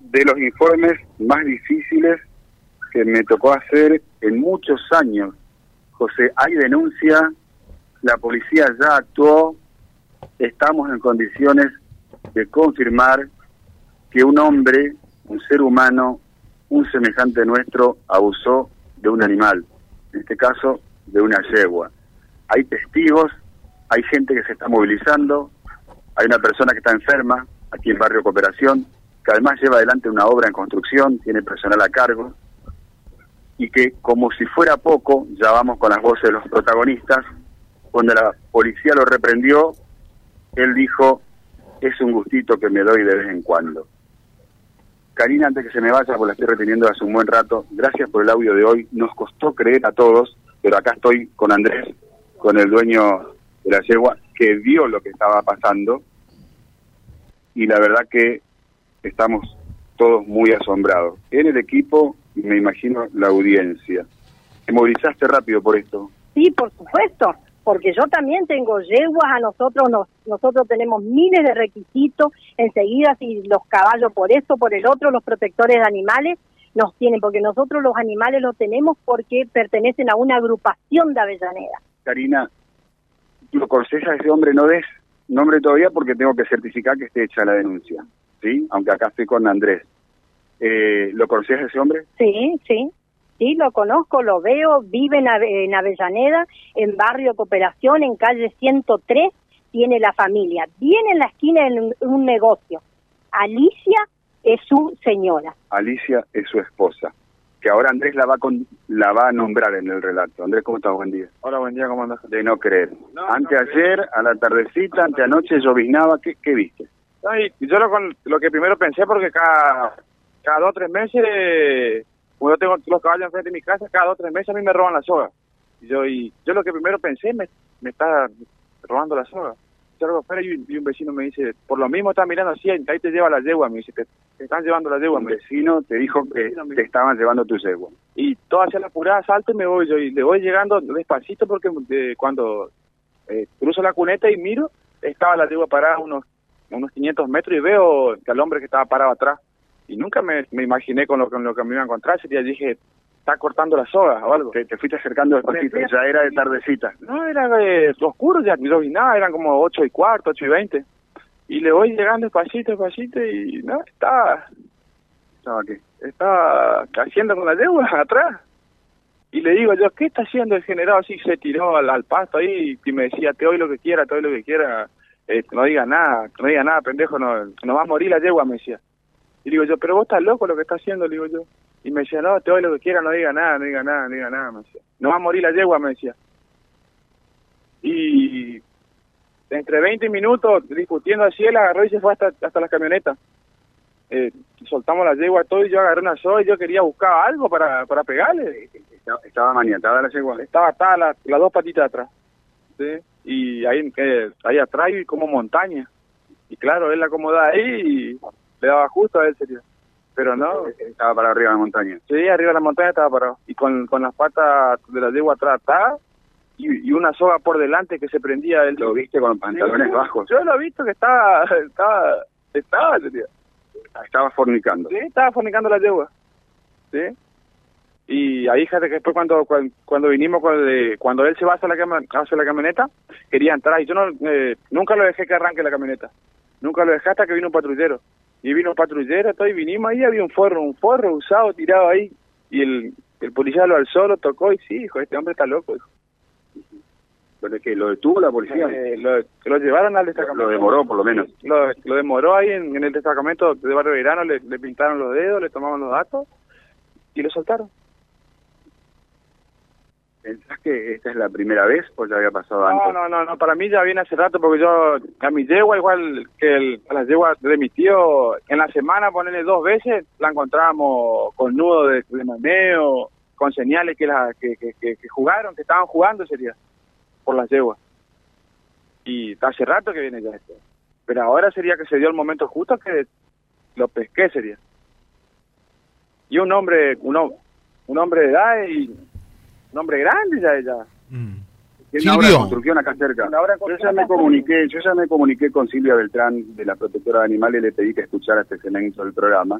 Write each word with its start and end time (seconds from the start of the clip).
de 0.00 0.24
los 0.24 0.38
informes 0.38 0.98
más 1.18 1.44
difíciles 1.44 2.20
que 2.92 3.04
me 3.04 3.22
tocó 3.24 3.52
hacer 3.52 4.02
en 4.20 4.40
muchos 4.40 4.80
años. 4.92 5.34
José, 5.92 6.32
hay 6.36 6.54
denuncia, 6.54 7.30
la 8.02 8.16
policía 8.16 8.66
ya 8.80 8.96
actuó, 8.96 9.56
estamos 10.38 10.90
en 10.90 10.98
condiciones 10.98 11.66
de 12.34 12.46
confirmar 12.46 13.28
que 14.10 14.24
un 14.24 14.38
hombre, 14.38 14.94
un 15.26 15.40
ser 15.40 15.60
humano, 15.60 16.20
un 16.68 16.90
semejante 16.90 17.44
nuestro, 17.44 17.98
abusó 18.08 18.70
de 18.96 19.08
un 19.08 19.22
animal, 19.22 19.64
en 20.12 20.20
este 20.20 20.36
caso 20.36 20.80
de 21.06 21.20
una 21.20 21.38
yegua. 21.54 21.90
Hay 22.48 22.64
testigos, 22.64 23.30
hay 23.88 24.02
gente 24.04 24.34
que 24.34 24.42
se 24.44 24.52
está 24.52 24.68
movilizando, 24.68 25.50
hay 26.14 26.26
una 26.26 26.38
persona 26.38 26.72
que 26.72 26.78
está 26.78 26.92
enferma 26.92 27.46
aquí 27.70 27.90
en 27.90 27.98
Barrio 27.98 28.22
Cooperación, 28.22 28.86
que 29.24 29.32
además 29.32 29.60
lleva 29.60 29.76
adelante 29.76 30.08
una 30.08 30.26
obra 30.26 30.48
en 30.48 30.52
construcción, 30.52 31.18
tiene 31.18 31.42
personal 31.42 31.80
a 31.80 31.88
cargo, 31.88 32.34
y 33.58 33.68
que 33.70 33.92
como 34.00 34.30
si 34.32 34.46
fuera 34.46 34.76
poco, 34.76 35.26
ya 35.40 35.50
vamos 35.50 35.78
con 35.78 35.90
las 35.90 36.00
voces 36.00 36.24
de 36.24 36.32
los 36.32 36.48
protagonistas, 36.48 37.24
cuando 37.90 38.14
la 38.14 38.32
policía 38.50 38.94
lo 38.94 39.04
reprendió, 39.04 39.72
él 40.56 40.74
dijo, 40.74 41.20
es 41.80 42.00
un 42.00 42.12
gustito 42.12 42.58
que 42.58 42.70
me 42.70 42.80
doy 42.80 43.04
de 43.04 43.16
vez 43.16 43.28
en 43.28 43.42
cuando. 43.42 43.86
Karina, 45.14 45.48
antes 45.48 45.66
que 45.66 45.72
se 45.72 45.80
me 45.80 45.90
vaya, 45.90 46.14
porque 46.14 46.26
la 46.26 46.32
estoy 46.32 46.46
reteniendo 46.46 46.88
hace 46.88 47.04
un 47.04 47.12
buen 47.12 47.26
rato, 47.26 47.66
gracias 47.70 48.08
por 48.08 48.22
el 48.22 48.30
audio 48.30 48.54
de 48.54 48.64
hoy. 48.64 48.88
Nos 48.92 49.12
costó 49.16 49.52
creer 49.52 49.84
a 49.84 49.92
todos, 49.92 50.36
pero 50.62 50.76
acá 50.76 50.92
estoy 50.94 51.26
con 51.34 51.50
Andrés, 51.50 51.88
con 52.36 52.56
el 52.56 52.70
dueño 52.70 53.34
de 53.64 53.70
la 53.70 53.80
yegua, 53.80 54.16
que 54.34 54.54
vio 54.54 54.86
lo 54.86 55.00
que 55.00 55.10
estaba 55.10 55.42
pasando. 55.42 56.02
Y 57.54 57.66
la 57.66 57.80
verdad 57.80 58.06
que 58.08 58.42
estamos 59.02 59.56
todos 59.96 60.26
muy 60.26 60.52
asombrados. 60.52 61.18
En 61.30 61.46
el 61.46 61.56
equipo, 61.56 62.16
me 62.34 62.56
imagino, 62.56 63.06
la 63.14 63.28
audiencia. 63.28 64.06
¿Te 64.64 64.72
movilizaste 64.72 65.26
rápido 65.26 65.62
por 65.62 65.76
esto? 65.76 66.10
Sí, 66.34 66.50
por 66.50 66.70
supuesto 66.72 67.34
porque 67.68 67.92
yo 67.92 68.04
también 68.04 68.46
tengo 68.46 68.80
yeguas, 68.80 69.30
a 69.30 69.40
nosotros 69.40 69.90
nos, 69.90 70.08
nosotros 70.24 70.66
tenemos 70.66 71.02
miles 71.02 71.44
de 71.44 71.52
requisitos, 71.52 72.32
enseguida 72.56 73.14
si 73.18 73.42
los 73.42 73.62
caballos 73.68 74.10
por 74.14 74.32
esto, 74.32 74.56
por 74.56 74.72
el 74.72 74.86
otro, 74.86 75.10
los 75.10 75.22
protectores 75.22 75.76
de 75.76 75.82
animales 75.82 76.38
nos 76.74 76.94
tienen, 76.96 77.20
porque 77.20 77.42
nosotros 77.42 77.82
los 77.82 77.94
animales 77.98 78.40
los 78.40 78.56
tenemos 78.56 78.96
porque 79.04 79.46
pertenecen 79.52 80.08
a 80.10 80.16
una 80.16 80.36
agrupación 80.36 81.12
de 81.12 81.20
Avellaneda. 81.20 81.82
Karina, 82.04 82.48
lo 83.52 83.68
conseja 83.68 84.12
a 84.12 84.14
ese 84.14 84.30
hombre 84.30 84.54
no 84.54 84.66
des 84.66 84.86
nombre 85.28 85.60
todavía 85.60 85.90
porque 85.90 86.14
tengo 86.14 86.32
que 86.32 86.46
certificar 86.46 86.96
que 86.96 87.04
esté 87.04 87.24
hecha 87.24 87.44
la 87.44 87.52
denuncia, 87.52 88.02
¿sí? 88.42 88.66
Aunque 88.70 88.92
acá 88.92 89.08
estoy 89.08 89.26
con 89.26 89.46
Andrés. 89.46 89.82
Eh, 90.60 91.10
¿Lo 91.14 91.26
conoces 91.28 91.60
a 91.60 91.66
ese 91.66 91.78
hombre? 91.78 92.04
Sí, 92.16 92.60
sí. 92.66 92.90
Sí, 93.38 93.54
lo 93.54 93.70
conozco, 93.70 94.20
lo 94.22 94.40
veo, 94.40 94.82
vive 94.82 95.18
en, 95.18 95.74
Avellaneda, 95.74 96.44
en 96.74 96.96
barrio 96.96 97.34
Cooperación, 97.34 98.02
en 98.02 98.16
calle 98.16 98.52
103, 98.58 99.32
tiene 99.70 100.00
la 100.00 100.12
familia. 100.12 100.64
Viene 100.80 101.12
en 101.12 101.18
la 101.20 101.26
esquina 101.26 101.62
de 101.68 101.94
un 102.00 102.24
negocio. 102.24 102.82
Alicia 103.30 104.08
es 104.42 104.60
su 104.66 104.98
señora. 105.04 105.54
Alicia 105.70 106.24
es 106.32 106.48
su 106.48 106.58
esposa, 106.58 107.12
que 107.60 107.70
ahora 107.70 107.90
Andrés 107.90 108.16
la 108.16 108.26
va 108.26 108.38
con, 108.38 108.66
la 108.88 109.12
va 109.12 109.28
a 109.28 109.32
nombrar 109.32 109.72
en 109.76 109.88
el 109.88 110.02
relato. 110.02 110.42
Andrés, 110.42 110.64
¿cómo 110.64 110.78
estás? 110.78 110.94
Buen 110.94 111.12
día. 111.12 111.28
Hola, 111.42 111.58
buen 111.58 111.76
día, 111.76 111.86
¿cómo 111.86 112.02
andas? 112.02 112.18
De 112.28 112.42
no 112.42 112.56
creer. 112.56 112.90
Anteayer, 113.28 114.08
a 114.12 114.22
la 114.22 114.34
tardecita, 114.34 115.04
anteanoche 115.04 115.60
lloviznaba, 115.60 116.18
¿qué, 116.20 116.34
qué 116.42 116.54
viste? 116.54 116.88
Yo 117.60 117.78
lo, 117.78 117.90
lo 118.24 118.40
que 118.40 118.50
primero 118.50 118.76
pensé, 118.76 119.06
porque 119.06 119.30
cada, 119.30 119.96
cada 120.42 120.60
dos 120.60 120.70
o 120.70 120.72
tres 120.72 120.90
meses 120.90 122.06
como 122.38 122.52
yo 122.52 122.56
tengo 122.56 122.76
los 122.86 123.02
caballos 123.02 123.26
enfrente 123.26 123.50
de 123.50 123.54
mi 123.54 123.62
casa, 123.62 123.88
cada 123.90 124.06
dos 124.06 124.14
o 124.14 124.22
tres 124.22 124.32
meses 124.32 124.48
a 124.50 124.58
mí 124.58 124.64
me 124.64 124.72
roban 124.72 124.94
la 124.94 125.02
soga. 125.02 125.30
Y 125.80 125.88
yo, 125.88 126.06
y 126.06 126.32
yo 126.46 126.54
lo 126.54 126.62
que 126.62 126.72
primero 126.72 126.98
pensé, 126.98 127.32
me, 127.32 127.48
me 127.80 127.90
está 127.90 128.28
robando 128.82 129.16
la 129.16 129.24
soga. 129.24 129.54
Salgo 129.98 130.18
afuera 130.18 130.42
y, 130.42 130.64
y, 130.68 130.78
un 130.78 130.84
vecino 130.84 131.12
me 131.12 131.24
dice, 131.24 131.54
por 131.66 131.78
lo 131.78 131.88
mismo 131.88 132.10
está 132.10 132.24
mirando 132.24 132.52
así, 132.52 132.70
ahí 132.70 133.00
te 133.00 133.10
lleva 133.10 133.28
la 133.28 133.40
yegua, 133.40 133.68
me 133.68 133.78
dice, 133.78 133.92
te, 133.92 134.06
están 134.38 134.62
llevando 134.62 134.88
la 134.88 134.98
yegua. 134.98 135.18
Un 135.18 135.24
vecino 135.24 135.82
te 135.82 135.96
dijo 135.96 136.22
que 136.32 136.52
te 136.76 136.82
estaban 136.82 137.18
llevando 137.18 137.44
tu 137.44 137.58
yegua. 137.58 137.90
Y 138.14 138.36
todo 138.48 138.62
hacia 138.62 138.78
la 138.78 138.86
apurada, 138.86 139.24
salto 139.24 139.50
y 139.50 139.56
me 139.56 139.66
voy 139.66 139.88
yo, 139.88 139.98
y 139.98 140.12
le 140.12 140.22
voy 140.22 140.40
llegando 140.40 140.80
despacito 140.80 141.48
porque 141.48 141.68
eh, 141.90 142.14
cuando 142.16 142.70
eh, 143.26 143.48
cruzo 143.58 143.82
la 143.82 143.92
cuneta 143.92 144.30
y 144.30 144.36
miro, 144.36 144.70
estaba 145.02 145.36
la 145.36 145.48
yegua 145.48 145.66
parada 145.66 145.98
unos, 145.98 146.24
unos 146.70 146.90
500 146.92 147.28
metros 147.28 147.56
y 147.56 147.60
veo 147.60 148.16
que 148.24 148.30
al 148.30 148.40
hombre 148.40 148.58
que 148.58 148.66
estaba 148.66 148.84
parado 148.84 149.12
atrás 149.12 149.38
y 149.86 149.96
nunca 149.96 150.20
me, 150.22 150.46
imaginé 150.52 151.06
con 151.06 151.18
lo, 151.18 151.30
con 151.30 151.42
lo 151.42 151.54
que 151.54 151.64
me 151.64 151.74
iba 151.74 151.82
a 151.82 151.84
encontrar. 151.84 152.18
Ese 152.18 152.28
día 152.28 152.42
dije, 152.42 152.76
está 153.18 153.36
cortando 153.38 153.76
las 153.76 153.88
sogas 153.88 154.22
o 154.22 154.32
algo. 154.32 154.50
Te, 154.50 154.64
te 154.66 154.76
fuiste 154.76 154.96
acercando 154.96 155.36
despacito, 155.36 155.78
ya 155.78 156.04
era 156.06 156.22
de 156.22 156.30
tardecita. 156.30 156.92
No, 157.00 157.26
era 157.26 157.48
de 157.48 157.94
oscuro, 158.00 158.42
ya 158.42 158.56
no 158.56 158.80
vi 158.80 158.90
nada, 158.90 159.16
eran 159.16 159.32
como 159.32 159.60
ocho 159.60 159.84
y 159.84 159.90
cuarto, 159.90 160.30
ocho 160.30 160.44
y 160.44 160.48
veinte. 160.48 160.84
Y 161.48 161.60
le 161.60 161.72
voy 161.72 161.90
llegando 161.90 162.26
despacito, 162.26 162.72
despacito 162.72 163.24
y 163.24 163.62
no, 163.62 163.80
estaba... 163.86 164.44
¿Estaba 165.38 165.62
qué? 165.64 165.80
Estaba 166.06 166.86
haciendo 166.96 167.34
con 167.34 167.46
la 167.46 167.54
yegua 167.54 167.88
atrás. 168.00 168.40
Y 169.30 169.40
le 169.40 169.52
digo 169.52 169.74
yo, 169.74 169.90
¿qué 169.90 170.06
está 170.06 170.22
haciendo 170.22 170.56
el 170.56 170.62
general? 170.62 171.00
Así 171.00 171.18
se 171.18 171.36
tiró 171.36 171.76
al, 171.76 172.04
pasto 172.04 172.38
ahí 172.38 172.78
y 172.84 172.92
me 172.92 173.04
decía, 173.04 173.32
te 173.32 173.44
doy 173.44 173.58
lo 173.58 173.68
que 173.68 173.78
quiera, 173.78 174.06
te 174.06 174.14
doy 174.14 174.22
lo 174.22 174.30
que 174.30 174.42
quiera. 174.42 174.88
Eh, 175.28 175.44
no 175.52 175.64
diga 175.64 175.84
nada, 175.84 176.30
no 176.40 176.48
diga 176.48 176.64
nada, 176.64 176.80
pendejo, 176.80 177.18
no, 177.18 177.44
no 177.62 177.74
va 177.74 177.82
a 177.82 177.86
morir 177.86 178.10
la 178.10 178.18
yegua, 178.18 178.46
me 178.46 178.54
decía. 178.54 178.80
Y 179.44 179.50
digo 179.50 179.64
yo, 179.64 179.76
pero 179.76 179.94
vos 179.94 180.04
estás 180.04 180.22
loco 180.22 180.46
lo 180.46 180.56
que 180.56 180.62
estás 180.62 180.80
haciendo, 180.80 181.06
le 181.06 181.12
digo 181.12 181.26
yo. 181.26 181.42
Y 181.84 181.90
me 181.90 182.00
decía, 182.00 182.22
no, 182.22 182.40
te 182.40 182.50
doy 182.50 182.62
lo 182.62 182.72
que 182.72 182.80
quiera, 182.80 183.02
no 183.02 183.10
diga 183.10 183.32
nada, 183.32 183.58
no 183.58 183.66
diga 183.66 183.82
nada, 183.82 184.08
no 184.08 184.14
diga 184.14 184.30
nada, 184.30 184.52
me 184.52 184.58
decía. 184.62 184.80
No 184.98 185.10
va 185.10 185.16
a 185.16 185.20
morir 185.20 185.42
la 185.42 185.52
yegua, 185.52 185.78
me 185.78 185.90
decía. 185.90 186.14
Y 187.82 188.60
entre 189.50 189.80
20 189.80 190.08
minutos 190.08 190.68
discutiendo 190.68 191.24
así, 191.24 191.44
él 191.44 191.56
agarró 191.56 191.84
y 191.84 191.90
se 191.90 192.00
fue 192.00 192.14
hasta, 192.14 192.32
hasta 192.40 192.60
la 192.60 192.68
camioneta. 192.68 193.16
Eh, 194.10 194.32
soltamos 194.66 195.04
la 195.04 195.14
yegua 195.14 195.44
todo 195.44 195.64
y 195.64 195.70
yo 195.70 195.78
agarré 195.78 196.00
una 196.00 196.16
soga 196.16 196.40
y 196.40 196.46
yo 196.46 196.56
quería 196.56 196.80
buscar 196.80 197.28
algo 197.28 197.48
para, 197.48 197.84
para 197.84 198.02
pegarle. 198.02 198.70
Estaba, 199.24 199.52
maniatada 199.52 200.02
la 200.02 200.08
yegua. 200.08 200.42
Estaba 200.42 200.68
atada 200.68 201.14
las 201.24 201.40
dos 201.40 201.52
patitas 201.52 201.86
atrás. 201.86 202.08
¿sí? 202.78 202.98
Y 203.28 203.66
ahí, 203.66 203.92
eh, 203.98 204.30
ahí 204.42 204.58
atrás 204.58 204.88
y 204.90 205.04
como 205.04 205.26
montaña. 205.26 205.86
Y 206.48 206.56
claro, 206.56 206.90
él 206.90 206.98
la 206.98 207.06
acomodaba 207.06 207.48
ahí 207.48 207.60
y 207.60 208.12
le 208.14 208.68
daba 208.68 208.88
justo 208.88 209.20
a 209.20 209.28
él 209.28 209.36
sería. 209.36 209.60
Pero 210.14 210.34
no. 210.34 210.66
Estaba 210.78 211.14
para 211.14 211.30
arriba 211.32 211.50
de 211.50 211.54
la 211.56 211.60
montaña. 211.60 211.98
Sí, 212.08 212.26
arriba 212.26 212.48
de 212.48 212.54
la 212.54 212.60
montaña 212.60 212.88
estaba 212.88 213.10
parado. 213.10 213.38
Y 213.46 213.54
con, 213.54 213.86
con 213.86 214.00
las 214.00 214.14
patas 214.14 214.80
de 214.88 215.00
la 215.00 215.10
yegua 215.10 215.34
atrás 215.34 215.60
y, 216.56 216.88
y, 216.88 216.92
una 216.92 217.12
soga 217.12 217.38
por 217.38 217.58
delante 217.58 217.98
que 217.98 218.08
se 218.08 218.18
prendía. 218.18 218.64
Él. 218.64 218.76
¿Lo 218.78 218.94
viste 218.94 219.20
con 219.20 219.38
pantalones 219.38 219.92
bajos? 219.92 220.26
Yo 220.30 220.42
lo 220.42 220.54
he 220.54 220.64
visto 220.64 220.82
que 220.82 220.92
estaba. 220.92 221.44
Estaba. 221.44 222.24
Estaba, 222.54 222.98
sería. 222.98 223.26
Estaba 224.02 224.30
fornicando. 224.30 224.88
Sí, 224.88 224.96
estaba 224.96 225.30
fornicando 225.32 225.68
la 225.68 225.78
yegua. 225.78 226.10
Sí. 226.90 227.14
Y 228.08 228.48
ahí, 228.48 228.64
fíjate 228.64 228.88
que 228.88 228.94
después 228.94 229.14
cuando, 229.14 229.46
cuando, 229.84 230.08
vinimos, 230.08 230.40
cuando, 230.40 230.66
cuando 230.98 231.26
él 231.26 231.36
se 231.36 231.44
va 231.44 231.54
hacia 231.54 231.68
la, 231.68 231.74
hacia 231.74 232.36
la 232.36 232.44
camioneta, 232.44 232.88
quería 233.30 233.54
entrar 233.54 233.80
y 233.80 233.86
yo 233.86 233.94
no, 233.94 234.08
eh, 234.28 234.56
nunca 234.70 234.96
lo 234.96 235.04
dejé 235.04 235.26
que 235.26 235.34
arranque 235.34 235.62
la 235.62 235.70
camioneta. 235.70 236.10
Nunca 236.60 236.84
lo 236.84 236.92
dejé 236.92 237.10
hasta 237.10 237.26
que 237.26 237.34
vino 237.34 237.48
un 237.48 237.52
patrullero 237.52 238.00
y 238.42 238.54
vino 238.54 238.70
un 238.70 238.76
patrullero, 238.76 239.34
todo, 239.34 239.48
y 239.48 239.52
vinimos 239.52 239.90
ahí, 239.90 240.04
había 240.04 240.22
un 240.22 240.30
forro, 240.30 240.62
un 240.62 240.74
forro 240.74 241.14
usado 241.14 241.52
tirado 241.52 241.88
ahí, 241.88 242.10
y 242.50 242.62
el, 242.62 242.92
el 243.20 243.32
policía 243.32 243.66
lo 243.66 243.76
alzó, 243.76 244.06
lo 244.06 244.16
tocó, 244.16 244.52
y 244.52 244.58
sí, 244.58 244.84
hijo, 244.84 245.00
este 245.00 245.16
hombre 245.16 245.32
está 245.32 245.46
loco, 245.46 245.74
hijo. 245.74 245.88
¿Pero 247.40 247.60
que 247.60 247.76
lo 247.76 247.90
detuvo 247.90 248.20
la 248.20 248.32
policía? 248.32 248.66
Eh, 248.68 248.96
lo, 248.96 249.18
lo, 249.44 249.58
llevaron 249.58 249.96
al 249.96 250.06
destacamento. 250.06 250.44
Lo 250.44 250.50
demoró, 250.50 250.84
por 250.84 250.96
lo 250.96 251.04
menos. 251.04 251.28
Lo, 251.44 251.68
lo 251.84 251.94
demoró 251.94 252.34
ahí 252.34 252.50
en, 252.50 252.74
en, 252.74 252.82
el 252.82 252.92
destacamento 252.92 253.54
de 253.54 253.74
Barrio 253.74 253.92
Verano, 253.92 254.24
le, 254.24 254.40
le 254.40 254.58
pintaron 254.58 254.98
los 254.98 255.14
dedos, 255.14 255.40
le 255.40 255.50
tomaban 255.50 255.80
los 255.80 255.92
datos, 255.92 256.26
y 257.14 257.22
lo 257.22 257.30
soltaron. 257.30 257.68
¿Pensás 260.28 260.58
que 260.58 260.92
esta 260.92 261.08
es 261.08 261.16
la 261.16 261.30
primera 261.30 261.64
vez 261.64 261.86
o 261.96 262.04
ya 262.04 262.16
había 262.16 262.30
pasado 262.30 262.66
antes? 262.66 262.92
No, 262.92 263.08
no, 263.08 263.24
no, 263.24 263.38
para 263.38 263.54
mí 263.54 263.70
ya 263.70 263.80
viene 263.80 264.02
hace 264.02 264.14
rato 264.14 264.38
porque 264.38 264.60
yo, 264.60 264.96
a 265.20 265.30
mi 265.30 265.46
yegua, 265.46 265.78
igual 265.78 266.28
que 266.36 266.54
el, 266.54 266.82
a 266.90 266.92
las 266.92 267.08
yeguas 267.08 267.40
de 267.40 267.56
mi 267.56 267.70
tío, 267.70 268.36
en 268.46 268.58
la 268.58 268.68
semana 268.68 269.10
ponerle 269.10 269.42
dos 269.42 269.64
veces, 269.64 270.04
la 270.18 270.28
encontrábamos 270.28 271.34
con 271.34 271.56
nudo 271.56 271.86
de, 271.86 272.04
de 272.06 272.24
maneo, 272.24 273.08
con 273.36 273.54
señales 273.54 273.96
que, 273.96 274.06
la, 274.06 274.34
que, 274.38 274.56
que, 274.56 274.74
que, 274.78 275.08
jugaron, 275.08 275.54
que 275.54 275.62
estaban 275.62 275.86
jugando 275.86 276.24
ese 276.24 276.36
día, 276.36 276.54
por 277.24 277.34
las 277.34 277.48
yeguas. 277.48 277.78
Y 279.06 279.34
hace 279.42 279.64
rato 279.64 279.94
que 279.94 280.00
viene 280.00 280.20
ya 280.20 280.36
esto. 280.36 280.52
Pero 281.06 281.22
ahora 281.22 281.50
sería 281.52 281.78
que 281.78 281.86
se 281.86 281.96
dio 281.96 282.08
el 282.08 282.14
momento 282.14 282.46
justo 282.48 282.76
que 282.76 283.06
lo 283.76 283.88
pesqué 283.88 284.28
sería. 284.28 284.58
Y 286.28 286.38
un 286.38 286.52
hombre, 286.52 286.98
un, 287.00 287.16
un 287.86 287.98
hombre 287.98 288.20
de 288.20 288.30
edad 288.30 288.62
y 288.68 288.94
un 289.72 289.78
hombre 289.78 290.00
grande 290.00 290.40
ya 290.40 290.54
ella. 290.54 290.86
Mm. 291.10 291.48
Una 291.90 292.38
construcción 292.38 292.78
acá 292.78 292.94
cerca. 292.96 293.28
Yo 293.30 293.76
ya 293.82 293.92
me 293.92 294.06
comuniqué, 294.06 294.68
yo 294.68 294.78
ya 294.84 294.94
me 294.94 295.08
comuniqué 295.08 295.50
con 295.50 295.68
Silvia 295.68 295.94
Beltrán 295.94 296.54
de 296.54 296.64
la 296.64 296.76
protectora 296.76 297.20
de 297.20 297.24
animales 297.26 297.60
y 297.60 297.64
le 297.64 297.72
pedí 297.72 297.94
que 297.94 298.02
escuchara 298.02 298.42
este 298.42 298.58
segmento 298.58 299.02
del 299.02 299.14
programa 299.14 299.58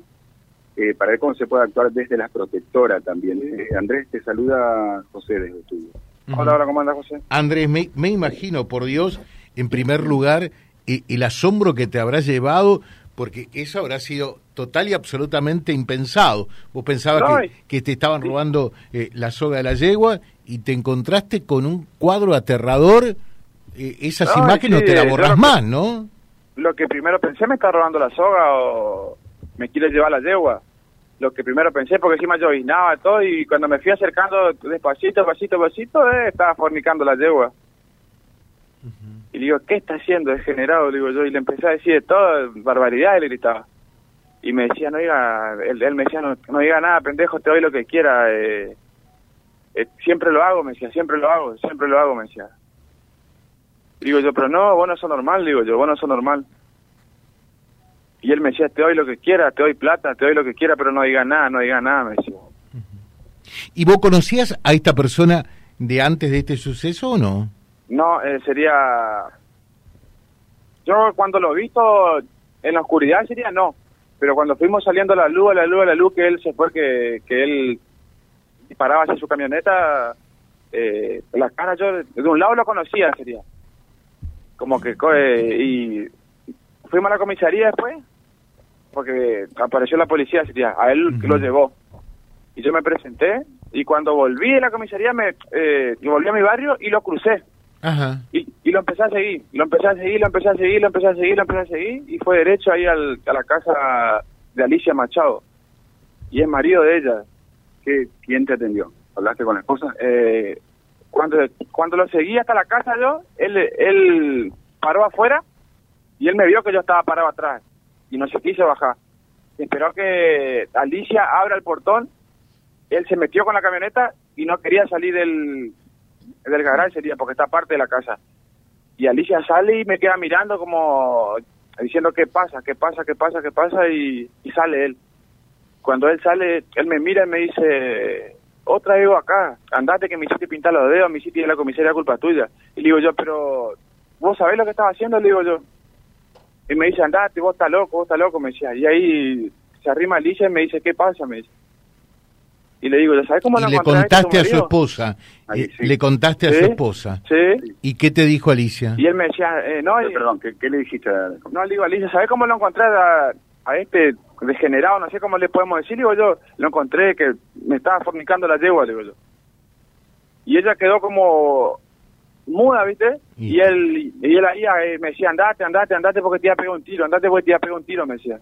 eh, 0.76 0.94
para 0.94 1.12
ver 1.12 1.20
cómo 1.20 1.34
se 1.34 1.46
puede 1.46 1.64
actuar 1.64 1.90
desde 1.90 2.18
la 2.18 2.28
protectora 2.28 3.00
también. 3.00 3.40
Eh, 3.42 3.68
Andrés, 3.76 4.08
te 4.10 4.22
saluda 4.22 5.02
José 5.10 5.40
desde 5.40 5.62
tuyo. 5.62 5.88
Hola, 6.36 6.54
hola, 6.54 6.66
¿cómo 6.66 6.80
andas, 6.80 6.96
José? 6.96 7.22
Andrés, 7.30 7.68
me, 7.70 7.88
me 7.94 8.10
imagino, 8.10 8.68
por 8.68 8.84
Dios, 8.84 9.18
en 9.56 9.70
primer 9.70 10.02
lugar, 10.02 10.50
eh, 10.86 11.02
el 11.08 11.22
asombro 11.22 11.74
que 11.74 11.86
te 11.86 11.98
habrá 11.98 12.20
llevado, 12.20 12.82
porque 13.18 13.48
eso 13.52 13.80
habrá 13.80 13.98
sido 13.98 14.38
total 14.54 14.86
y 14.88 14.94
absolutamente 14.94 15.72
impensado. 15.72 16.46
Vos 16.72 16.84
pensabas 16.84 17.22
No, 17.28 17.36
que, 17.66 17.82
te 17.82 17.90
estaban 17.90 18.22
robando 18.22 18.72
eh, 18.92 19.10
la 19.12 19.32
soga 19.32 19.56
de 19.56 19.64
la 19.64 19.74
yegua 19.74 20.20
y 20.46 20.60
te 20.60 20.72
encontraste 20.72 21.42
con 21.42 21.66
un 21.66 21.88
cuadro 21.98 22.32
aterrador. 22.32 23.16
eh, 23.76 23.96
esas 24.02 24.34
No, 24.36 24.44
imágenes 24.44 24.78
sí, 24.78 24.84
no 24.86 24.92
te 24.92 24.94
la 24.94 25.02
borras 25.10 25.30
que- 25.30 25.36
más, 25.36 25.62
¿no? 25.64 26.08
Lo 26.56 26.74
que 26.74 26.86
primero 26.86 27.18
pensé, 27.18 27.44
me 27.48 27.54
está 27.54 27.72
robando 27.72 27.98
la 27.98 28.08
soga 28.10 28.52
o 28.54 29.18
me 29.56 29.68
quiere 29.68 29.88
llevar 29.90 30.12
la 30.12 30.20
yegua. 30.20 30.62
Lo 31.18 31.32
que 31.32 31.42
primero 31.42 31.72
pensé, 31.72 31.98
porque 31.98 32.14
encima 32.14 32.38
yo 32.38 32.46
orinaba 32.48 32.96
todo 32.98 33.20
y 33.22 33.44
cuando 33.46 33.66
me 33.66 33.80
fui 33.80 33.90
acercando 33.90 34.52
despacito, 34.62 35.26
pasito, 35.26 35.58
pasito, 35.58 36.08
eh, 36.12 36.28
estaba 36.28 36.54
fornicando 36.54 37.04
la 37.04 37.16
yegua. 37.16 37.52
Y 39.32 39.38
le 39.38 39.44
digo, 39.44 39.58
¿qué 39.66 39.76
está 39.76 39.94
haciendo 39.94 40.30
degenerado? 40.30 40.90
Le 40.90 40.98
digo 40.98 41.10
yo, 41.10 41.24
y 41.26 41.30
le 41.30 41.38
empecé 41.38 41.66
a 41.66 41.70
decir 41.70 41.94
de 41.94 42.00
todo, 42.00 42.52
barbaridad, 42.56 43.16
y 43.16 43.20
le 43.20 43.28
gritaba. 43.28 43.66
Y 44.42 44.52
me 44.52 44.68
decía, 44.68 44.90
no 44.90 44.98
diga, 44.98 45.56
él, 45.66 45.82
él 45.82 45.94
me 45.94 46.04
decía, 46.04 46.20
no, 46.20 46.36
no 46.48 46.58
diga 46.60 46.80
nada, 46.80 47.00
pendejo, 47.00 47.40
te 47.40 47.50
doy 47.50 47.60
lo 47.60 47.70
que 47.70 47.84
quiera. 47.84 48.32
eh, 48.32 48.76
eh, 49.74 49.86
siempre 50.02 50.32
lo 50.32 50.42
hago, 50.42 50.64
me 50.64 50.72
decía, 50.72 50.90
siempre 50.90 51.18
lo 51.18 51.30
hago, 51.30 51.56
siempre 51.58 51.86
lo 51.88 51.98
hago, 51.98 52.14
me 52.14 52.24
decía. 52.24 52.48
Digo 54.00 54.20
yo, 54.20 54.32
pero 54.32 54.48
no, 54.48 54.74
vos 54.74 54.88
no 54.88 54.96
sos 54.96 55.08
normal, 55.08 55.44
digo 55.44 55.62
yo, 55.62 55.76
vos 55.76 55.86
no 55.86 55.96
sos 55.96 56.08
normal. 56.08 56.44
Y 58.20 58.32
él 58.32 58.40
me 58.40 58.50
decía, 58.50 58.68
te 58.68 58.82
doy 58.82 58.94
lo 58.94 59.06
que 59.06 59.16
quiera, 59.16 59.50
te 59.50 59.62
doy 59.62 59.74
plata, 59.74 60.14
te 60.14 60.24
doy 60.24 60.34
lo 60.34 60.42
que 60.42 60.54
quiera, 60.54 60.74
pero 60.76 60.90
no 60.90 61.02
digas 61.02 61.26
nada, 61.26 61.50
no 61.50 61.60
digas 61.60 61.82
nada, 61.82 62.04
me 62.04 62.10
decía. 62.16 62.34
¿Y 63.74 63.84
vos 63.84 63.98
conocías 63.98 64.58
a 64.64 64.72
esta 64.72 64.94
persona 64.94 65.44
de 65.78 66.02
antes 66.02 66.30
de 66.30 66.38
este 66.38 66.56
suceso 66.56 67.10
o 67.10 67.18
no? 67.18 67.48
No, 67.88 68.22
eh, 68.22 68.40
sería... 68.44 69.24
Yo 70.84 71.12
cuando 71.14 71.38
lo 71.38 71.52
he 71.52 71.60
visto 71.62 72.18
en 72.62 72.74
la 72.74 72.80
oscuridad 72.80 73.26
sería 73.26 73.50
no, 73.50 73.74
pero 74.18 74.34
cuando 74.34 74.56
fuimos 74.56 74.82
saliendo 74.82 75.12
a 75.12 75.16
la 75.16 75.28
luz, 75.28 75.50
a 75.50 75.54
la 75.54 75.66
luz, 75.66 75.82
a 75.82 75.86
la 75.86 75.94
luz, 75.94 76.14
que 76.14 76.26
él 76.26 76.40
se 76.40 76.52
fue, 76.52 76.72
que, 76.72 77.22
que 77.26 77.44
él 77.44 77.80
disparaba 78.68 79.02
hacia 79.02 79.16
su 79.16 79.28
camioneta, 79.28 80.14
eh, 80.72 81.22
la 81.34 81.50
cara 81.50 81.74
yo 81.74 82.02
de 82.02 82.28
un 82.28 82.38
lado 82.38 82.54
lo 82.54 82.64
conocía 82.64 83.12
sería. 83.16 83.40
Como 84.56 84.80
que... 84.80 84.96
eh, 85.14 85.56
y 85.62 86.08
fuimos 86.88 87.10
a 87.10 87.14
la 87.14 87.18
comisaría 87.18 87.66
después, 87.66 87.96
porque 88.92 89.46
apareció 89.56 89.96
la 89.96 90.06
policía 90.06 90.44
sería, 90.46 90.74
a 90.76 90.90
él 90.90 91.06
Ujú. 91.06 91.28
lo 91.28 91.36
llevó. 91.36 91.72
Y 92.56 92.62
yo 92.62 92.72
me 92.72 92.82
presenté, 92.82 93.42
y 93.72 93.84
cuando 93.84 94.14
volví 94.14 94.52
de 94.52 94.60
la 94.60 94.70
comisaría, 94.70 95.12
me 95.12 95.34
eh, 95.52 95.94
volví 96.02 96.28
a 96.28 96.32
mi 96.32 96.42
barrio 96.42 96.76
y 96.80 96.88
lo 96.88 97.02
crucé. 97.02 97.42
Y, 98.32 98.46
y 98.64 98.70
lo 98.70 98.80
empecé 98.80 99.02
a 99.04 99.08
seguir, 99.08 99.42
lo 99.52 99.64
empecé 99.64 99.86
a 99.86 99.94
seguir, 99.94 100.20
lo 100.20 100.26
empecé 100.26 100.48
a 100.48 100.54
seguir, 100.54 100.80
lo 100.80 100.86
empecé 100.88 101.06
a 101.06 101.14
seguir, 101.14 101.36
lo 101.36 101.42
empecé 101.42 101.60
a 101.60 101.66
seguir 101.66 102.02
y 102.08 102.18
fue 102.18 102.38
derecho 102.38 102.72
ahí 102.72 102.86
al- 102.86 103.18
a 103.26 103.32
la 103.32 103.44
casa 103.44 104.22
de 104.54 104.64
Alicia 104.64 104.94
Machado. 104.94 105.42
Y 106.30 106.42
es 106.42 106.48
marido 106.48 106.82
de 106.82 106.98
ella. 106.98 107.22
¿Qué, 107.84 108.06
¿Quién 108.22 108.44
te 108.46 108.54
atendió? 108.54 108.92
¿Hablaste 109.16 109.44
con 109.44 109.54
la 109.54 109.60
esposa? 109.60 109.94
Eh, 110.00 110.58
cuando, 111.10 111.38
cuando 111.72 111.96
lo 111.96 112.08
seguí 112.08 112.36
hasta 112.36 112.52
la 112.54 112.64
casa 112.64 112.94
yo, 113.00 113.22
él, 113.38 113.56
él 113.56 114.52
paró 114.80 115.04
afuera 115.04 115.42
y 116.18 116.28
él 116.28 116.34
me 116.34 116.46
vio 116.46 116.62
que 116.62 116.72
yo 116.72 116.80
estaba 116.80 117.02
parado 117.02 117.28
atrás 117.28 117.62
y 118.10 118.18
no 118.18 118.26
se 118.28 118.40
quiso 118.40 118.66
bajar. 118.66 118.96
Esperó 119.56 119.92
que 119.92 120.68
Alicia 120.74 121.24
abra 121.24 121.56
el 121.56 121.62
portón, 121.62 122.08
él 122.90 123.06
se 123.08 123.16
metió 123.16 123.44
con 123.44 123.54
la 123.54 123.62
camioneta 123.62 124.12
y 124.36 124.44
no 124.44 124.58
quería 124.58 124.86
salir 124.86 125.14
del, 125.14 125.72
del 126.44 126.62
garage 126.62 126.94
sería 126.94 127.16
porque 127.16 127.32
está 127.32 127.46
parte 127.46 127.74
de 127.74 127.78
la 127.78 127.86
casa. 127.86 128.18
Y 128.96 129.06
Alicia 129.06 129.40
sale 129.46 129.80
y 129.80 129.84
me 129.84 129.98
queda 129.98 130.16
mirando 130.16 130.58
como 130.58 131.36
diciendo 131.80 132.12
qué 132.12 132.26
pasa, 132.26 132.60
qué 132.64 132.74
pasa, 132.74 133.04
qué 133.04 133.14
pasa, 133.14 133.40
qué 133.42 133.52
pasa 133.52 133.88
y, 133.88 134.28
sale 134.54 134.86
él. 134.86 134.96
Cuando 135.82 136.08
él 136.08 136.20
sale, 136.20 136.64
él 136.74 136.86
me 136.86 136.98
mira 136.98 137.24
y 137.24 137.28
me 137.28 137.38
dice, 137.38 138.36
otra 138.64 138.96
vez 138.96 139.08
acá, 139.16 139.56
andate 139.70 140.08
que 140.08 140.16
me 140.16 140.26
hiciste 140.26 140.48
pintar 140.48 140.72
los 140.72 140.90
dedos, 140.90 141.10
me 141.10 141.18
hiciste 141.18 141.40
ir 141.40 141.48
la 141.48 141.56
comisaría, 141.56 141.92
culpa 141.92 142.18
tuya. 142.18 142.48
Y 142.74 142.80
le 142.80 142.88
digo 142.88 142.98
yo, 142.98 143.12
pero 143.14 143.74
vos 144.18 144.36
sabés 144.36 144.58
lo 144.58 144.64
que 144.64 144.72
estaba 144.72 144.90
haciendo, 144.90 145.18
le 145.20 145.28
digo 145.28 145.42
yo. 145.42 145.58
Y 146.68 146.74
me 146.74 146.86
dice, 146.86 147.02
andate, 147.02 147.40
vos 147.40 147.54
estás 147.54 147.70
loco, 147.70 147.98
vos 147.98 148.06
estás 148.06 148.18
loco, 148.18 148.40
me 148.40 148.50
decía. 148.50 148.74
Y 148.74 148.84
ahí 148.84 149.52
se 149.82 149.90
arrima 149.90 150.16
Alicia 150.16 150.48
y 150.48 150.52
me 150.52 150.62
dice, 150.62 150.80
¿qué 150.80 150.92
pasa? 150.92 151.24
Me 151.24 151.36
dice. 151.36 151.50
Y 152.80 152.88
le 152.88 152.98
digo, 152.98 153.14
¿ya 153.14 153.26
sabes 153.26 153.42
cómo 153.42 153.58
Y 153.58 153.62
lo 153.62 153.68
le 153.68 153.76
encontré 153.76 154.00
contaste 154.02 154.38
a 154.38 154.44
su 154.44 154.50
marido?" 154.50 154.62
esposa. 154.64 155.16
Ahí 155.48 155.62
eh, 155.62 155.70
sí. 155.76 155.86
Le 155.86 155.98
contaste 155.98 156.46
a 156.48 156.52
su 156.52 156.64
esposa. 156.64 157.22
Sí. 157.28 157.74
¿Y 157.82 157.94
qué 157.94 158.10
te 158.10 158.24
dijo 158.24 158.50
Alicia? 158.50 158.94
Y 158.96 159.06
él 159.06 159.14
me 159.14 159.24
decía, 159.26 159.48
eh, 159.66 159.82
no, 159.82 159.98
Eh, 160.00 160.06
y- 160.10 160.12
Perdón, 160.14 160.38
¿qué, 160.40 160.54
qué 160.60 160.70
le 160.70 160.78
dijiste? 160.78 161.08
a- 161.10 161.30
no, 161.50 161.64
le 161.64 161.70
digo, 161.70 161.84
Alicia, 161.84 162.10
¿sabes 162.10 162.28
cómo 162.28 162.46
lo 162.46 162.54
encontré 162.54 162.84
a, 162.84 163.32
a 163.64 163.76
este 163.78 164.14
degenerado? 164.42 165.00
No 165.00 165.10
sé 165.10 165.18
cómo 165.18 165.36
le 165.38 165.48
podemos 165.48 165.80
decir. 165.80 165.96
Digo 165.96 166.14
yo, 166.14 166.38
lo 166.58 166.68
encontré 166.68 167.16
que 167.16 167.32
me 167.66 167.76
estaba 167.76 167.98
fornicando 168.04 168.46
la 168.46 168.56
yegua, 168.58 168.84
le 168.86 168.92
digo 168.92 169.02
yo. 169.06 169.12
Y 170.44 170.56
ella 170.56 170.74
quedó 170.76 171.00
como 171.00 171.80
muda, 172.46 172.84
¿viste? 172.84 173.18
Y- 173.36 173.56
Y 173.56 173.60
él 173.60 174.12
y 174.22 174.36
él 174.36 174.44
ahí 174.44 174.62
eh, 174.62 174.98
me 175.00 175.08
decía, 175.08 175.30
andate, 175.30 175.64
andate, 175.64 175.94
andate 175.96 176.22
porque 176.22 176.38
te 176.40 176.46
iba 176.46 176.54
a 176.54 176.56
pegar 176.56 176.74
un 176.76 176.82
tiro, 176.84 177.04
andate 177.04 177.28
porque 177.28 177.44
te 177.46 177.50
iba 177.50 177.56
a 177.56 177.60
pegar 177.60 177.76
un 177.76 177.84
tiro, 177.84 178.06
me 178.06 178.14
decía. 178.14 178.38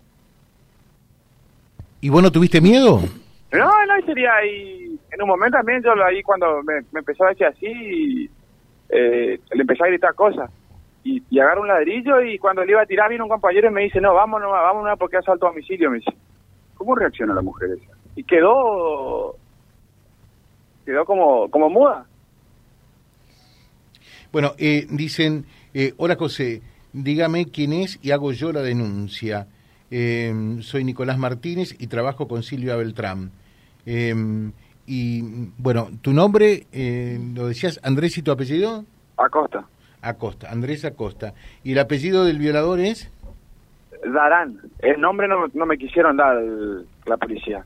¿Y 2.00 2.08
vos 2.10 2.22
no 2.22 2.30
tuviste 2.30 2.60
miedo? 2.60 3.00
No, 3.52 3.86
no, 3.86 4.06
sería 4.06 4.34
ahí. 4.34 4.98
En 5.10 5.22
un 5.22 5.28
momento 5.28 5.56
también 5.56 5.82
yo 5.82 5.92
ahí 6.04 6.22
cuando 6.22 6.62
me, 6.62 6.80
me 6.92 7.00
empezó 7.00 7.24
a 7.24 7.30
decir 7.30 7.46
así, 7.46 8.30
eh, 8.88 9.40
le 9.52 9.60
empecé 9.60 9.84
a 9.84 9.88
gritar 9.88 10.14
cosas. 10.14 10.50
Y, 11.04 11.22
y 11.30 11.38
agarro 11.38 11.62
un 11.62 11.68
ladrillo 11.68 12.20
y 12.20 12.38
cuando 12.38 12.64
le 12.64 12.72
iba 12.72 12.82
a 12.82 12.86
tirar 12.86 13.08
viene 13.08 13.22
un 13.22 13.30
compañero 13.30 13.68
y 13.68 13.72
me 13.72 13.82
dice, 13.82 14.00
no, 14.00 14.14
vámonos, 14.14 14.50
vámonos 14.50 14.98
porque 14.98 15.18
asalto 15.18 15.46
a 15.46 15.50
domicilio, 15.50 15.90
me 15.90 15.98
dice. 15.98 16.12
¿Cómo 16.74 16.94
reacciona 16.94 17.34
la 17.34 17.42
mujer 17.42 17.70
esa? 17.70 17.96
Y 18.16 18.24
quedó, 18.24 19.36
quedó 20.84 21.04
como, 21.04 21.50
como 21.50 21.70
muda. 21.70 22.06
Bueno, 24.32 24.52
eh, 24.58 24.86
dicen, 24.90 25.46
eh, 25.72 25.94
hola 25.96 26.16
José, 26.16 26.62
dígame 26.92 27.46
quién 27.46 27.72
es 27.72 27.98
y 28.02 28.10
hago 28.10 28.32
yo 28.32 28.52
la 28.52 28.60
denuncia. 28.60 29.46
Eh, 29.90 30.56
soy 30.60 30.84
Nicolás 30.84 31.18
Martínez 31.18 31.74
y 31.78 31.86
trabajo 31.86 32.26
con 32.28 32.42
Silvia 32.42 32.76
Beltrán. 32.76 33.30
Eh, 33.86 34.14
y 34.86 35.22
bueno, 35.58 35.90
tu 36.02 36.12
nombre, 36.12 36.66
eh, 36.72 37.18
lo 37.34 37.48
decías, 37.48 37.80
Andrés 37.82 38.16
y 38.18 38.22
tu 38.22 38.30
apellido? 38.30 38.84
Acosta. 39.16 39.64
Acosta, 40.02 40.50
Andrés 40.50 40.84
Acosta. 40.84 41.34
¿Y 41.64 41.72
el 41.72 41.78
apellido 41.80 42.24
del 42.24 42.38
violador 42.38 42.80
es? 42.80 43.10
Darán. 44.12 44.58
El 44.80 45.00
nombre 45.00 45.26
no, 45.26 45.46
no 45.54 45.66
me 45.66 45.76
quisieron 45.78 46.16
dar 46.16 46.36
el- 46.38 46.86
la 47.06 47.16
policía. 47.16 47.64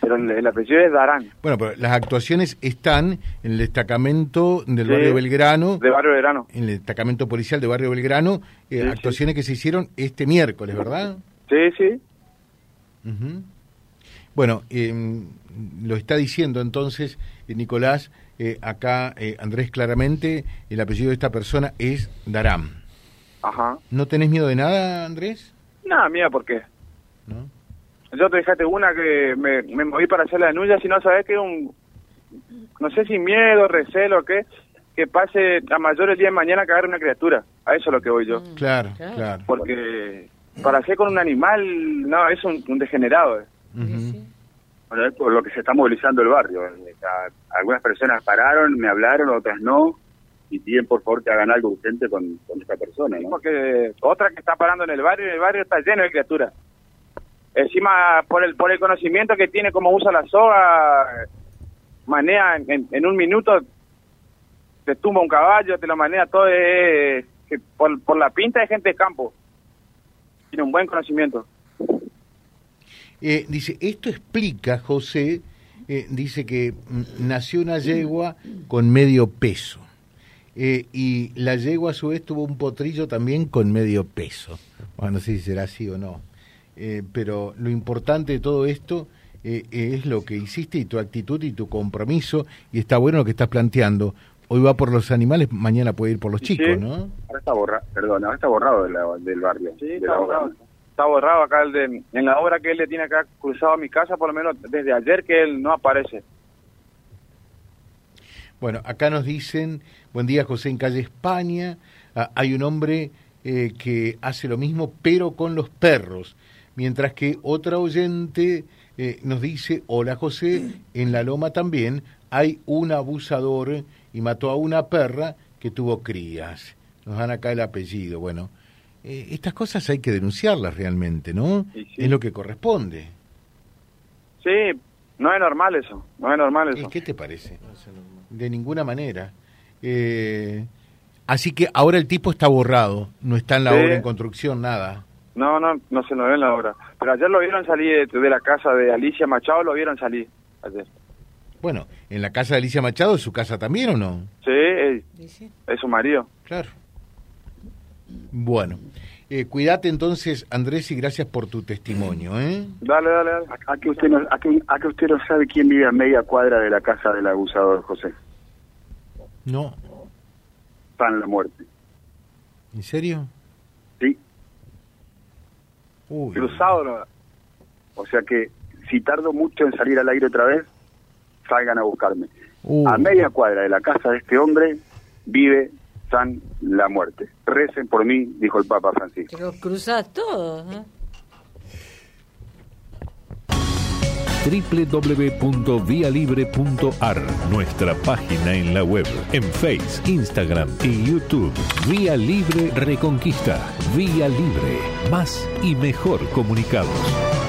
Pero 0.00 0.16
el, 0.16 0.30
el 0.30 0.46
apellido 0.46 0.80
es 0.80 0.92
Darán, 0.92 1.30
Bueno, 1.42 1.56
pero 1.58 1.72
las 1.76 1.92
actuaciones 1.92 2.58
están 2.60 3.18
en 3.42 3.52
el 3.52 3.58
destacamento 3.58 4.64
del 4.66 4.86
Sí. 4.86 4.92
barrio 4.92 5.14
Belgrano, 5.14 5.78
de 5.78 5.90
Barrio 5.90 6.12
Verano. 6.12 6.46
en 6.52 6.62
el 6.64 6.66
destacamento 6.78 7.28
policial 7.28 7.60
de 7.60 7.66
barrio 7.66 7.90
Belgrano, 7.90 8.40
eh, 8.70 8.80
Sí, 8.82 8.88
actuaciones 8.88 9.34
que 9.34 9.42
se 9.42 9.52
hicieron 9.52 9.88
este 9.96 10.26
miércoles, 10.26 10.76
¿verdad? 10.76 11.16
Sí, 11.48 11.70
sí. 11.76 12.00
Ujú. 13.08 13.42
Bueno, 14.34 14.62
eh, 14.70 14.92
lo 15.82 15.96
está 15.96 16.16
diciendo 16.16 16.60
entonces 16.60 17.18
eh, 17.48 17.54
Nicolás, 17.54 18.10
eh, 18.38 18.58
acá 18.62 19.14
eh, 19.16 19.36
Andrés 19.38 19.70
claramente, 19.70 20.44
el 20.70 20.80
apellido 20.80 21.08
de 21.08 21.14
esta 21.14 21.30
persona 21.30 21.72
es 21.78 22.10
Daram. 22.26 22.70
Ajá. 23.42 23.78
¿No 23.90 24.06
tenés 24.06 24.30
miedo 24.30 24.46
de 24.48 24.56
nada, 24.56 25.04
Andrés? 25.06 25.54
Nada, 25.84 26.08
mía, 26.08 26.30
¿por 26.30 26.44
qué? 26.44 26.62
¿No? 27.26 27.48
Yo 28.16 28.30
te 28.30 28.38
dejaste 28.38 28.64
una 28.64 28.94
que 28.94 29.34
me, 29.36 29.62
me 29.62 29.84
moví 29.84 30.06
para 30.06 30.24
hacer 30.24 30.40
la 30.40 30.46
denuncia, 30.46 30.78
si 30.80 30.88
no 30.88 31.00
sabes 31.00 31.26
que 31.26 31.36
un, 31.36 31.74
no 32.80 32.90
sé 32.90 33.04
si 33.04 33.18
miedo, 33.18 33.68
recelo 33.68 34.20
o 34.20 34.22
qué, 34.24 34.46
que 34.96 35.06
pase 35.06 35.58
a 35.70 35.78
mayor 35.78 36.10
el 36.10 36.16
día 36.18 36.28
de 36.28 36.32
mañana 36.32 36.64
que 36.64 36.72
agarre 36.72 36.88
una 36.88 36.98
criatura. 36.98 37.44
A 37.66 37.74
eso 37.74 37.90
es 37.90 37.92
lo 37.92 38.00
que 38.00 38.10
voy 38.10 38.26
yo. 38.26 38.42
Claro, 38.54 38.90
Claro. 38.96 39.14
claro. 39.16 39.42
Porque 39.46 40.28
para 40.62 40.78
hacer 40.78 40.96
con 40.96 41.08
un 41.08 41.18
animal, 41.18 42.02
no, 42.08 42.28
es 42.28 42.42
un, 42.44 42.62
un 42.68 42.78
degenerado. 42.78 43.40
eh. 43.40 43.44
Bueno, 44.88 45.06
es 45.06 45.14
por 45.14 45.32
lo 45.32 45.42
que 45.42 45.50
se 45.50 45.60
está 45.60 45.74
movilizando 45.74 46.22
el 46.22 46.28
barrio. 46.28 46.64
Eh, 46.66 46.94
Algunas 47.58 47.82
personas 47.82 48.22
pararon, 48.24 48.74
me 48.78 48.88
hablaron, 48.88 49.28
otras 49.30 49.60
no, 49.60 49.98
y 50.50 50.58
piden 50.60 50.86
por 50.86 51.02
favor 51.02 51.24
que 51.24 51.30
hagan 51.30 51.50
algo 51.50 51.70
urgente 51.70 52.08
con, 52.08 52.38
con 52.46 52.60
esta 52.60 52.76
persona. 52.76 53.18
¿no? 53.20 53.30
Porque 53.30 53.92
otra 54.02 54.28
que 54.30 54.36
está 54.40 54.54
parando 54.56 54.84
en 54.84 54.90
el 54.90 55.02
barrio, 55.02 55.32
el 55.32 55.40
barrio 55.40 55.62
está 55.62 55.80
lleno 55.80 56.02
de 56.02 56.10
criaturas. 56.10 56.52
Encima, 57.54 58.22
por 58.28 58.44
el 58.44 58.56
por 58.56 58.70
el 58.72 58.78
conocimiento 58.80 59.36
que 59.36 59.48
tiene, 59.48 59.70
cómo 59.72 59.90
usa 59.94 60.10
la 60.12 60.24
soga, 60.24 61.06
manea 62.06 62.56
en, 62.56 62.70
en- 62.70 62.88
en 62.90 63.06
un 63.06 63.16
minuto, 63.16 63.58
te 64.84 64.96
tumba 64.96 65.20
un 65.20 65.28
caballo, 65.28 65.78
te 65.78 65.86
lo 65.86 65.96
manea 65.96 66.26
todo, 66.26 66.46
eh, 66.48 67.24
que 67.48 67.58
por, 67.76 68.00
por 68.02 68.16
la 68.18 68.30
pinta 68.30 68.60
de 68.60 68.66
gente 68.66 68.90
de 68.90 68.94
campo. 68.96 69.32
Tiene 70.54 70.62
un 70.66 70.70
buen 70.70 70.86
conocimiento. 70.86 71.44
Eh, 73.20 73.44
dice, 73.48 73.76
esto 73.80 74.08
explica, 74.08 74.78
José, 74.78 75.40
eh, 75.88 76.06
dice 76.08 76.46
que 76.46 76.72
mm, 76.72 77.26
nació 77.26 77.60
una 77.60 77.80
yegua 77.80 78.36
con 78.68 78.88
medio 78.88 79.26
peso. 79.26 79.80
Eh, 80.54 80.86
y 80.92 81.32
la 81.34 81.56
yegua 81.56 81.90
a 81.90 81.94
su 81.94 82.06
vez 82.08 82.24
tuvo 82.24 82.44
un 82.44 82.56
potrillo 82.56 83.08
también 83.08 83.46
con 83.46 83.72
medio 83.72 84.04
peso. 84.04 84.60
Bueno, 84.96 85.14
no 85.14 85.18
sé 85.18 85.38
si 85.38 85.40
será 85.40 85.64
así 85.64 85.88
o 85.88 85.98
no. 85.98 86.20
pero 87.12 87.52
lo 87.58 87.68
importante 87.68 88.34
de 88.34 88.38
todo 88.38 88.64
esto 88.66 89.08
es 89.42 90.06
lo 90.06 90.24
que 90.24 90.36
hiciste 90.36 90.78
y 90.78 90.84
tu 90.84 91.00
actitud 91.00 91.42
y 91.42 91.50
tu 91.50 91.68
compromiso. 91.68 92.46
Y 92.72 92.78
está 92.78 92.98
bueno 92.98 93.18
lo 93.18 93.24
que 93.24 93.32
estás 93.32 93.48
planteando. 93.48 94.14
Hoy 94.54 94.62
va 94.62 94.74
por 94.74 94.92
los 94.92 95.10
animales, 95.10 95.50
mañana 95.50 95.94
puede 95.94 96.12
ir 96.12 96.20
por 96.20 96.30
los 96.30 96.40
chicos, 96.40 96.78
¿no? 96.78 97.10
Ahora 97.26 97.38
está 97.40 97.52
borrado, 97.52 97.84
perdón, 97.92 98.24
ahora 98.24 98.36
está 98.36 98.46
borrado 98.46 99.18
del 99.18 99.40
barrio. 99.40 99.72
Sí, 99.80 99.94
está 99.94 100.16
borrado 100.16 100.52
está 100.90 101.06
borrado 101.06 101.42
acá 101.42 101.62
el 101.62 101.72
de, 101.72 102.02
en 102.12 102.24
la 102.24 102.38
obra 102.38 102.60
que 102.60 102.70
él 102.70 102.76
le 102.76 102.86
tiene 102.86 103.02
acá 103.02 103.26
cruzado 103.40 103.72
a 103.72 103.76
mi 103.76 103.88
casa, 103.88 104.16
por 104.16 104.28
lo 104.28 104.32
menos 104.32 104.54
desde 104.70 104.92
ayer 104.92 105.24
que 105.24 105.42
él 105.42 105.60
no 105.60 105.72
aparece. 105.72 106.22
Bueno, 108.60 108.80
acá 108.84 109.10
nos 109.10 109.24
dicen, 109.24 109.82
buen 110.12 110.28
día 110.28 110.44
José 110.44 110.68
en 110.68 110.78
calle 110.78 111.00
España, 111.00 111.78
ah, 112.14 112.30
hay 112.36 112.54
un 112.54 112.62
hombre 112.62 113.10
eh, 113.42 113.72
que 113.76 114.18
hace 114.22 114.46
lo 114.46 114.56
mismo 114.56 114.92
pero 115.02 115.32
con 115.32 115.56
los 115.56 115.68
perros, 115.68 116.36
mientras 116.76 117.12
que 117.12 117.40
otra 117.42 117.78
oyente 117.78 118.64
eh, 118.98 119.18
nos 119.24 119.40
dice, 119.40 119.82
hola 119.88 120.14
José, 120.14 120.62
en 120.94 121.10
la 121.10 121.24
loma 121.24 121.50
también 121.50 122.04
hay 122.30 122.60
un 122.66 122.92
abusador 122.92 123.82
y 124.14 124.22
mató 124.22 124.48
a 124.50 124.56
una 124.56 124.86
perra 124.86 125.36
que 125.60 125.70
tuvo 125.70 126.02
crías. 126.02 126.76
Nos 127.04 127.18
dan 127.18 127.30
acá 127.30 127.52
el 127.52 127.60
apellido, 127.60 128.20
bueno. 128.20 128.48
Eh, 129.02 129.28
estas 129.32 129.52
cosas 129.52 129.90
hay 129.90 129.98
que 129.98 130.12
denunciarlas 130.12 130.74
realmente, 130.74 131.34
¿no? 131.34 131.66
Es 131.74 132.08
lo 132.08 132.18
que 132.18 132.32
corresponde. 132.32 133.08
Sí, 134.42 134.78
no 135.18 135.32
es 135.32 135.40
normal 135.40 135.74
eso, 135.74 136.06
no 136.18 136.32
es 136.32 136.38
normal 136.38 136.76
eso. 136.76 136.88
¿Qué 136.88 137.02
te 137.02 137.12
parece? 137.12 137.58
de 138.30 138.50
ninguna 138.50 138.82
manera. 138.82 139.32
Eh, 139.80 140.64
así 141.26 141.52
que 141.52 141.68
ahora 141.72 141.98
el 141.98 142.08
tipo 142.08 142.30
está 142.30 142.48
borrado, 142.48 143.10
no 143.20 143.36
está 143.36 143.56
en 143.56 143.64
la 143.64 143.74
obra 143.74 143.94
en 143.94 144.02
construcción, 144.02 144.60
nada. 144.60 145.04
No, 145.34 145.60
no, 145.60 145.74
no 145.90 146.02
se 146.04 146.14
lo 146.14 146.24
ve 146.24 146.34
en 146.34 146.40
la 146.40 146.54
obra. 146.54 146.74
Pero 146.98 147.12
ayer 147.12 147.28
lo 147.28 147.40
vieron 147.40 147.66
salir 147.66 148.08
de, 148.08 148.30
la 148.30 148.40
casa 148.40 148.72
de 148.74 148.92
Alicia 148.92 149.26
Machado, 149.26 149.62
lo 149.62 149.74
vieron 149.74 149.96
salir 149.98 150.28
ayer. 150.62 150.86
Bueno, 151.64 151.86
¿en 152.10 152.20
la 152.20 152.28
casa 152.28 152.52
de 152.52 152.58
Alicia 152.58 152.82
Machado 152.82 153.14
es 153.14 153.22
su 153.22 153.32
casa 153.32 153.58
también 153.58 153.88
o 153.88 153.96
no? 153.96 154.20
Sí, 154.44 155.02
es 155.66 155.80
su 155.80 155.88
marido. 155.88 156.28
Claro. 156.42 156.68
Bueno, 158.32 158.78
eh, 159.30 159.46
cuídate 159.46 159.88
entonces, 159.88 160.46
Andrés, 160.50 160.90
y 160.90 160.96
gracias 160.96 161.26
por 161.26 161.46
tu 161.46 161.62
testimonio. 161.62 162.38
¿eh? 162.38 162.66
Dale, 162.82 163.08
dale, 163.08 163.30
dale. 163.30 163.46
A, 163.66 163.76
que 163.78 163.88
usted 163.88 164.10
no, 164.10 164.18
a, 164.30 164.38
que, 164.38 164.88
usted 164.88 165.08
no 165.08 165.18
sabe 165.26 165.46
quién 165.46 165.70
vive 165.70 165.86
a 165.86 165.90
media 165.90 166.22
cuadra 166.22 166.58
de 166.58 166.68
la 166.68 166.82
casa 166.82 167.14
del 167.14 167.26
abusador, 167.26 167.80
José. 167.80 168.12
No. 169.46 169.74
Está 170.90 171.08
la 171.08 171.26
muerte. 171.26 171.64
¿En 172.74 172.82
serio? 172.82 173.26
Sí. 174.00 174.18
Uy. 176.10 176.34
Cruzado. 176.34 177.06
O 177.94 178.04
sea 178.04 178.20
que 178.20 178.50
si 178.90 179.00
tardo 179.00 179.32
mucho 179.32 179.64
en 179.64 179.72
salir 179.72 179.98
al 179.98 180.10
aire 180.10 180.26
otra 180.26 180.44
vez, 180.44 180.66
salgan 181.48 181.78
a 181.78 181.82
buscarme. 181.82 182.28
A 182.86 182.96
media 182.96 183.28
cuadra 183.30 183.62
de 183.62 183.68
la 183.68 183.80
casa 183.80 184.10
de 184.10 184.18
este 184.18 184.38
hombre 184.38 184.76
vive 185.26 185.70
San 186.10 186.40
la 186.60 186.88
muerte. 186.88 187.28
Recen 187.46 187.88
por 187.88 188.04
mí, 188.04 188.24
dijo 188.38 188.58
el 188.58 188.66
Papa 188.66 188.92
Francisco. 188.92 189.36
Pero 189.36 189.52
cruzás 189.60 190.12
todo, 190.12 190.72
¿eh? 190.72 190.84
www.vialibre.ar, 194.44 197.22
nuestra 197.50 197.94
página 197.94 198.54
en 198.54 198.74
la 198.74 198.84
web, 198.84 199.06
en 199.32 199.42
Face, 199.42 200.02
Instagram 200.06 200.68
y 200.82 201.02
YouTube. 201.04 201.50
Vía 201.88 202.14
Libre 202.16 202.70
Reconquista. 202.74 203.58
Vía 203.96 204.28
Libre. 204.28 204.78
Más 205.10 205.48
y 205.62 205.74
mejor 205.74 206.28
comunicados. 206.30 207.43